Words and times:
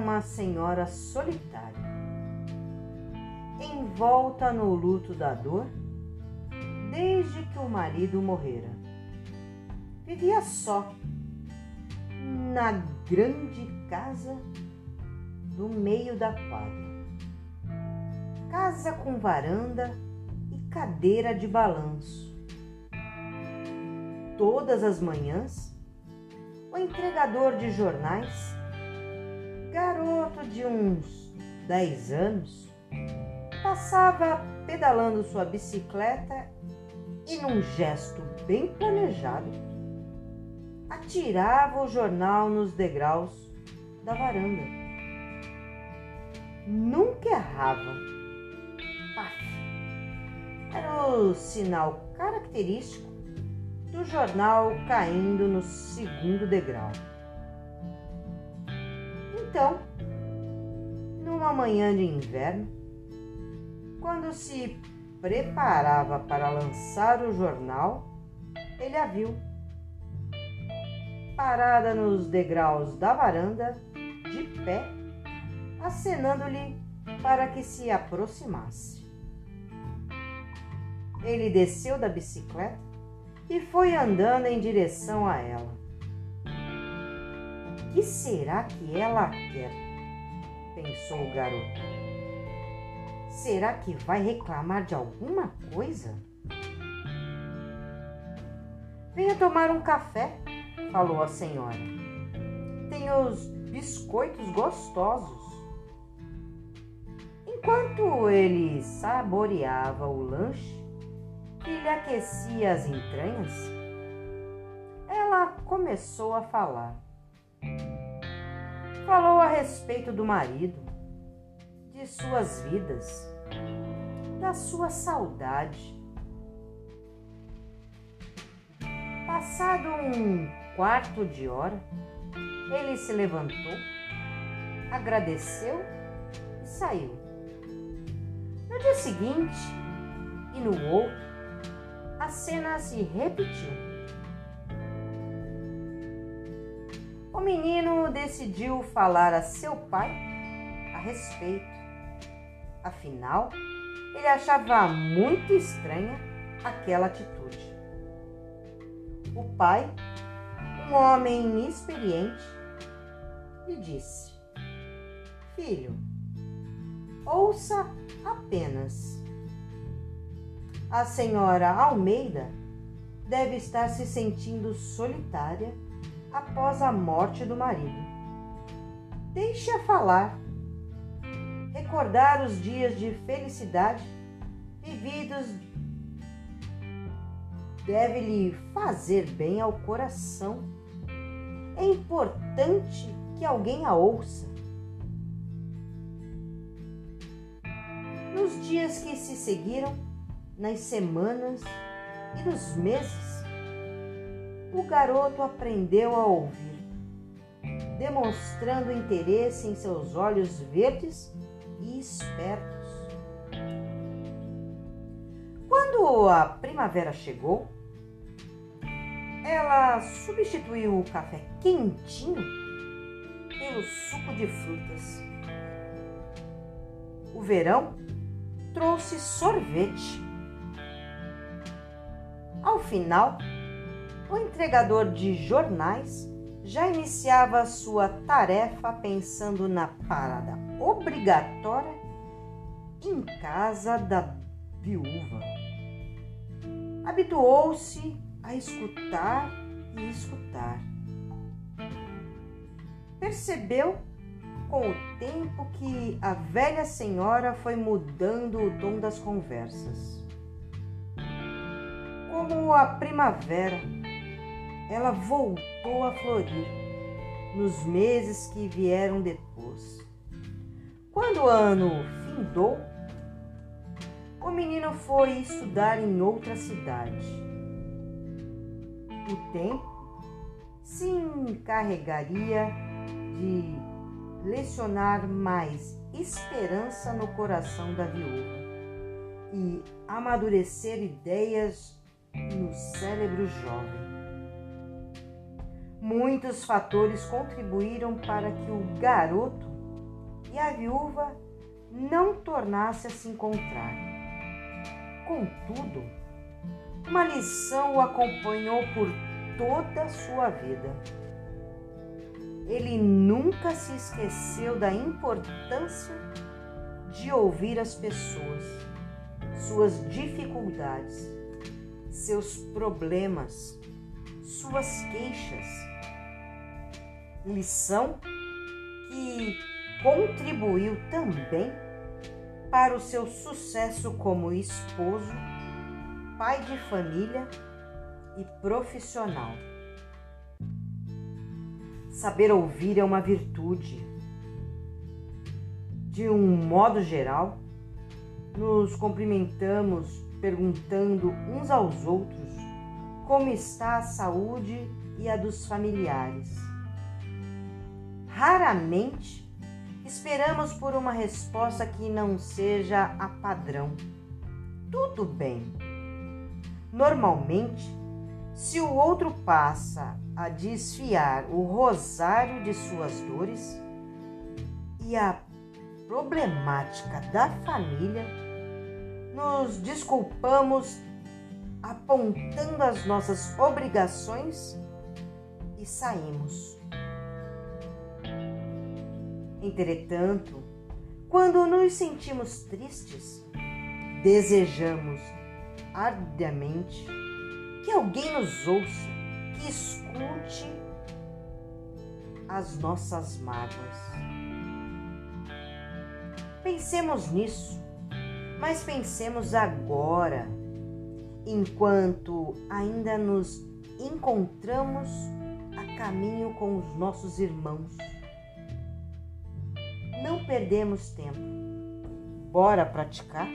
uma 0.00 0.22
senhora 0.22 0.86
solitária, 0.86 1.78
envolta 3.60 4.50
no 4.50 4.74
luto 4.74 5.14
da 5.14 5.34
dor 5.34 5.66
desde 6.90 7.42
que 7.42 7.58
o 7.58 7.68
marido 7.68 8.20
morrera. 8.22 8.70
Vivia 10.06 10.40
só 10.40 10.92
na 12.54 12.72
grande 13.08 13.68
casa 13.90 14.40
do 15.54 15.68
meio 15.68 16.18
da 16.18 16.32
quadra. 16.32 16.90
Casa 18.50 18.92
com 18.92 19.18
varanda 19.18 19.94
e 20.50 20.58
cadeira 20.70 21.34
de 21.34 21.46
balanço. 21.46 22.34
Todas 24.38 24.82
as 24.82 25.00
manhãs, 25.00 25.78
o 26.72 26.78
entregador 26.78 27.56
de 27.58 27.70
jornais, 27.70 28.59
garoto 30.10 30.44
de 30.48 30.64
uns 30.64 31.32
10 31.68 32.12
anos, 32.12 32.74
passava 33.62 34.44
pedalando 34.66 35.22
sua 35.22 35.44
bicicleta 35.44 36.50
e, 37.28 37.36
num 37.38 37.62
gesto 37.76 38.20
bem 38.46 38.68
planejado, 38.74 39.50
atirava 40.88 41.82
o 41.82 41.88
jornal 41.88 42.48
nos 42.48 42.72
degraus 42.72 43.32
da 44.04 44.14
varanda. 44.14 44.62
Nunca 46.66 47.28
errava. 47.28 47.94
Paf! 49.14 49.34
Era 50.74 51.06
o 51.06 51.34
sinal 51.34 52.12
característico 52.16 53.10
do 53.92 54.04
jornal 54.04 54.72
caindo 54.88 55.46
no 55.46 55.62
segundo 55.62 56.48
degrau. 56.48 56.90
Então, 59.50 59.80
numa 61.24 61.52
manhã 61.52 61.92
de 61.92 62.04
inverno, 62.04 62.68
quando 64.00 64.32
se 64.32 64.80
preparava 65.20 66.20
para 66.20 66.50
lançar 66.50 67.20
o 67.20 67.32
jornal, 67.32 68.06
ele 68.78 68.96
a 68.96 69.06
viu. 69.06 69.34
Parada 71.36 71.96
nos 71.96 72.28
degraus 72.28 72.94
da 72.96 73.12
varanda, 73.12 73.76
de 74.30 74.44
pé, 74.64 74.84
acenando-lhe 75.80 76.80
para 77.20 77.48
que 77.48 77.64
se 77.64 77.90
aproximasse. 77.90 79.04
Ele 81.24 81.50
desceu 81.50 81.98
da 81.98 82.08
bicicleta 82.08 82.78
e 83.48 83.60
foi 83.60 83.96
andando 83.96 84.46
em 84.46 84.60
direção 84.60 85.26
a 85.26 85.38
ela. 85.38 85.79
Que 87.92 88.02
será 88.02 88.64
que 88.64 88.98
ela 88.98 89.30
quer? 89.30 89.90
pensou 90.74 91.22
o 91.22 91.34
garoto. 91.34 91.80
Será 93.28 93.74
que 93.74 93.94
vai 94.04 94.22
reclamar 94.22 94.84
de 94.84 94.94
alguma 94.94 95.52
coisa? 95.72 96.14
Venha 99.14 99.34
tomar 99.36 99.70
um 99.70 99.80
café, 99.80 100.38
falou 100.92 101.22
a 101.22 101.28
senhora. 101.28 101.76
Tem 102.88 103.10
os 103.12 103.46
biscoitos 103.70 104.50
gostosos. 104.52 105.50
Enquanto 107.46 108.30
ele 108.30 108.82
saboreava 108.82 110.06
o 110.06 110.22
lanche 110.22 110.80
que 111.62 111.70
lhe 111.70 111.88
aquecia 111.88 112.72
as 112.72 112.86
entranhas, 112.86 113.52
ela 115.08 115.48
começou 115.66 116.34
a 116.34 116.42
falar. 116.42 117.09
Falou 119.10 119.40
a 119.40 119.48
respeito 119.48 120.12
do 120.12 120.24
marido, 120.24 120.78
de 121.92 122.06
suas 122.06 122.62
vidas, 122.62 123.28
da 124.40 124.52
sua 124.54 124.88
saudade. 124.88 126.00
Passado 129.26 129.88
um 130.16 130.48
quarto 130.76 131.26
de 131.26 131.48
hora, 131.48 131.82
ele 132.72 132.96
se 132.96 133.12
levantou, 133.12 133.74
agradeceu 134.92 135.84
e 136.62 136.66
saiu. 136.68 137.18
No 138.68 138.78
dia 138.78 138.94
seguinte 138.94 139.58
e 140.54 140.60
no 140.60 140.86
outro, 140.88 141.16
a 142.20 142.28
cena 142.28 142.78
se 142.78 143.02
repetiu. 143.02 143.89
O 147.40 147.42
menino 147.42 148.12
decidiu 148.12 148.82
falar 148.82 149.32
a 149.32 149.40
seu 149.40 149.74
pai 149.74 150.10
a 150.94 150.98
respeito. 150.98 151.64
Afinal, 152.84 153.48
ele 154.14 154.26
achava 154.26 154.86
muito 154.88 155.50
estranha 155.54 156.20
aquela 156.62 157.06
atitude. 157.06 157.58
O 159.34 159.56
pai, 159.56 159.90
um 160.86 160.92
homem 160.92 161.46
inexperiente, 161.46 162.44
lhe 163.66 163.76
disse: 163.76 164.34
Filho, 165.56 165.98
ouça 167.24 167.86
apenas. 168.22 169.18
A 170.90 171.06
senhora 171.06 171.70
Almeida 171.70 172.50
deve 173.26 173.56
estar 173.56 173.88
se 173.88 174.04
sentindo 174.04 174.74
solitária 174.74 175.72
após 176.32 176.82
a 176.82 176.92
morte 176.92 177.44
do 177.44 177.56
marido. 177.56 178.10
Deixe-a 179.32 179.80
falar 179.80 180.38
recordar 181.72 182.44
os 182.44 182.60
dias 182.60 182.98
de 182.98 183.12
felicidade 183.26 184.04
vividos 184.82 185.46
deve 187.86 188.20
lhe 188.20 188.52
fazer 188.72 189.26
bem 189.30 189.60
ao 189.60 189.72
coração. 189.72 190.62
É 191.76 191.84
importante 191.84 193.08
que 193.36 193.44
alguém 193.44 193.84
a 193.84 193.94
ouça. 193.94 194.46
Nos 198.34 198.66
dias 198.66 199.02
que 199.02 199.16
se 199.16 199.34
seguiram, 199.36 199.94
nas 200.56 200.80
semanas 200.80 201.62
e 202.38 202.48
nos 202.48 202.76
meses, 202.76 203.29
o 204.80 204.84
garoto 204.84 205.42
aprendeu 205.42 206.16
a 206.16 206.24
ouvir, 206.24 206.78
demonstrando 207.98 208.90
interesse 208.90 209.68
em 209.68 209.74
seus 209.74 210.16
olhos 210.16 210.60
verdes 210.60 211.30
e 211.80 212.00
espertos. 212.00 212.88
Quando 215.68 216.28
a 216.28 216.46
primavera 216.46 217.12
chegou, 217.12 217.68
ela 219.44 220.00
substituiu 220.00 220.98
o 220.98 221.04
café 221.04 221.42
quentinho 221.60 222.42
pelo 223.48 223.82
suco 223.82 224.34
de 224.34 224.46
frutas. 224.46 225.22
O 227.34 227.42
verão 227.42 227.94
trouxe 228.72 229.20
sorvete. 229.20 230.22
Ao 232.62 232.78
final, 232.78 233.38
o 234.30 234.38
entregador 234.38 235.12
de 235.12 235.34
jornais 235.34 236.28
já 236.62 236.86
iniciava 236.88 237.66
sua 237.66 238.08
tarefa 238.08 238.92
pensando 238.92 239.68
na 239.68 239.88
parada 240.06 240.56
obrigatória 240.78 241.94
em 243.04 243.22
casa 243.40 243.98
da 243.98 244.36
viúva. 244.80 245.40
Habituou-se 247.04 248.16
a 248.42 248.54
escutar 248.54 249.50
e 249.96 250.10
escutar. 250.10 250.80
Percebeu 253.18 253.98
com 254.68 254.90
o 254.90 254.94
tempo 255.18 255.66
que 255.72 256.18
a 256.22 256.34
velha 256.34 256.84
senhora 256.84 257.54
foi 257.54 257.74
mudando 257.74 258.60
o 258.60 258.78
tom 258.78 259.00
das 259.00 259.18
conversas. 259.18 260.24
Como 262.30 262.72
a 262.72 262.86
primavera, 262.86 263.80
ela 264.90 265.12
voltou 265.12 266.02
a 266.04 266.12
florir 266.12 266.66
nos 267.54 267.84
meses 267.84 268.48
que 268.48 268.68
vieram 268.68 269.22
depois. 269.22 270.04
Quando 271.12 271.42
o 271.42 271.48
ano 271.48 271.90
findou, 272.24 272.76
o 274.40 274.50
menino 274.50 274.92
foi 274.92 275.38
estudar 275.38 276.02
em 276.02 276.20
outra 276.20 276.56
cidade. 276.56 277.26
O 279.30 279.52
tempo 279.52 280.22
se 280.82 281.08
encarregaria 281.08 282.66
de 283.38 284.48
lecionar 284.48 285.28
mais 285.28 285.96
esperança 286.12 287.12
no 287.12 287.28
coração 287.28 287.94
da 287.94 288.06
viúva 288.06 288.58
e 289.52 289.82
amadurecer 290.08 291.00
ideias 291.00 291.96
no 292.34 292.72
cérebro 292.72 293.46
jovem. 293.46 294.09
Muitos 296.00 296.64
fatores 296.64 297.24
contribuíram 297.26 298.16
para 298.16 298.50
que 298.50 298.70
o 298.70 298.82
garoto 298.98 299.66
e 300.50 300.58
a 300.58 300.72
viúva 300.72 301.36
não 301.90 302.34
tornassem 302.36 303.10
a 303.10 303.14
se 303.14 303.28
encontrar. 303.28 303.92
Contudo, 305.26 306.02
uma 307.06 307.24
lição 307.24 307.96
o 307.96 308.00
acompanhou 308.00 308.82
por 308.94 309.08
toda 309.58 310.02
a 310.02 310.08
sua 310.08 310.48
vida. 310.50 310.96
Ele 312.66 312.96
nunca 312.96 313.72
se 313.72 313.94
esqueceu 313.94 314.78
da 314.78 314.92
importância 314.92 316.14
de 317.12 317.32
ouvir 317.32 317.78
as 317.78 317.94
pessoas, 317.94 318.64
suas 319.68 320.08
dificuldades, 320.08 321.28
seus 322.10 322.56
problemas, 322.72 323.78
suas 324.42 325.02
queixas. 325.12 325.89
Lição 327.44 328.18
que 329.08 329.56
contribuiu 330.02 330.96
também 331.10 331.72
para 332.70 332.94
o 332.94 333.00
seu 333.00 333.26
sucesso 333.26 334.12
como 334.18 334.52
esposo, 334.52 335.32
pai 336.36 336.62
de 336.64 336.76
família 336.90 337.48
e 338.36 338.44
profissional. 338.60 339.54
Saber 342.10 342.52
ouvir 342.52 342.98
é 342.98 343.04
uma 343.04 343.22
virtude. 343.22 344.06
De 346.10 346.28
um 346.28 346.56
modo 346.56 347.00
geral, 347.00 347.58
nos 348.54 348.94
cumprimentamos 348.96 350.22
perguntando 350.42 351.30
uns 351.30 351.70
aos 351.70 352.06
outros 352.06 352.52
como 353.26 353.48
está 353.48 353.96
a 353.96 354.02
saúde 354.02 354.90
e 355.18 355.26
a 355.26 355.38
dos 355.38 355.66
familiares. 355.66 356.69
Raramente 358.40 359.46
esperamos 360.02 360.72
por 360.72 360.94
uma 360.94 361.12
resposta 361.12 361.84
que 361.84 362.08
não 362.08 362.38
seja 362.38 363.14
a 363.18 363.28
padrão. 363.28 363.90
Tudo 364.90 365.26
bem. 365.26 365.70
Normalmente, 366.90 367.84
se 368.54 368.80
o 368.80 368.94
outro 368.94 369.30
passa 369.44 370.18
a 370.34 370.48
desfiar 370.48 371.44
o 371.50 371.64
rosário 371.64 372.64
de 372.64 372.72
suas 372.72 373.12
dores 373.20 373.78
e 375.04 375.14
a 375.14 375.38
problemática 376.08 377.20
da 377.34 377.50
família, 377.62 378.24
nos 379.34 379.76
desculpamos 379.76 380.98
apontando 381.82 382.82
as 382.82 383.04
nossas 383.04 383.54
obrigações 383.58 384.78
e 385.78 385.84
saímos. 385.84 386.80
Entretanto, 389.62 390.62
quando 391.28 391.66
nos 391.66 391.92
sentimos 391.92 392.62
tristes, 392.62 393.44
desejamos 394.22 395.20
arduamente 395.92 397.06
que 397.84 397.90
alguém 397.90 398.32
nos 398.32 398.66
ouça, 398.66 399.08
que 399.60 399.70
escute 399.70 400.72
as 402.48 402.78
nossas 402.78 403.38
mágoas. 403.38 403.98
Pensemos 406.62 407.30
nisso, 407.30 407.78
mas 408.58 408.82
pensemos 408.82 409.54
agora, 409.54 410.48
enquanto 411.46 412.54
ainda 412.70 413.18
nos 413.18 413.62
encontramos 413.98 415.08
a 415.76 415.98
caminho 415.98 416.54
com 416.54 416.78
os 416.78 416.96
nossos 416.96 417.38
irmãos 417.38 417.96
não 420.22 420.44
perdemos 420.44 421.10
tempo. 421.10 421.38
Bora 422.50 422.84
praticar? 422.84 423.48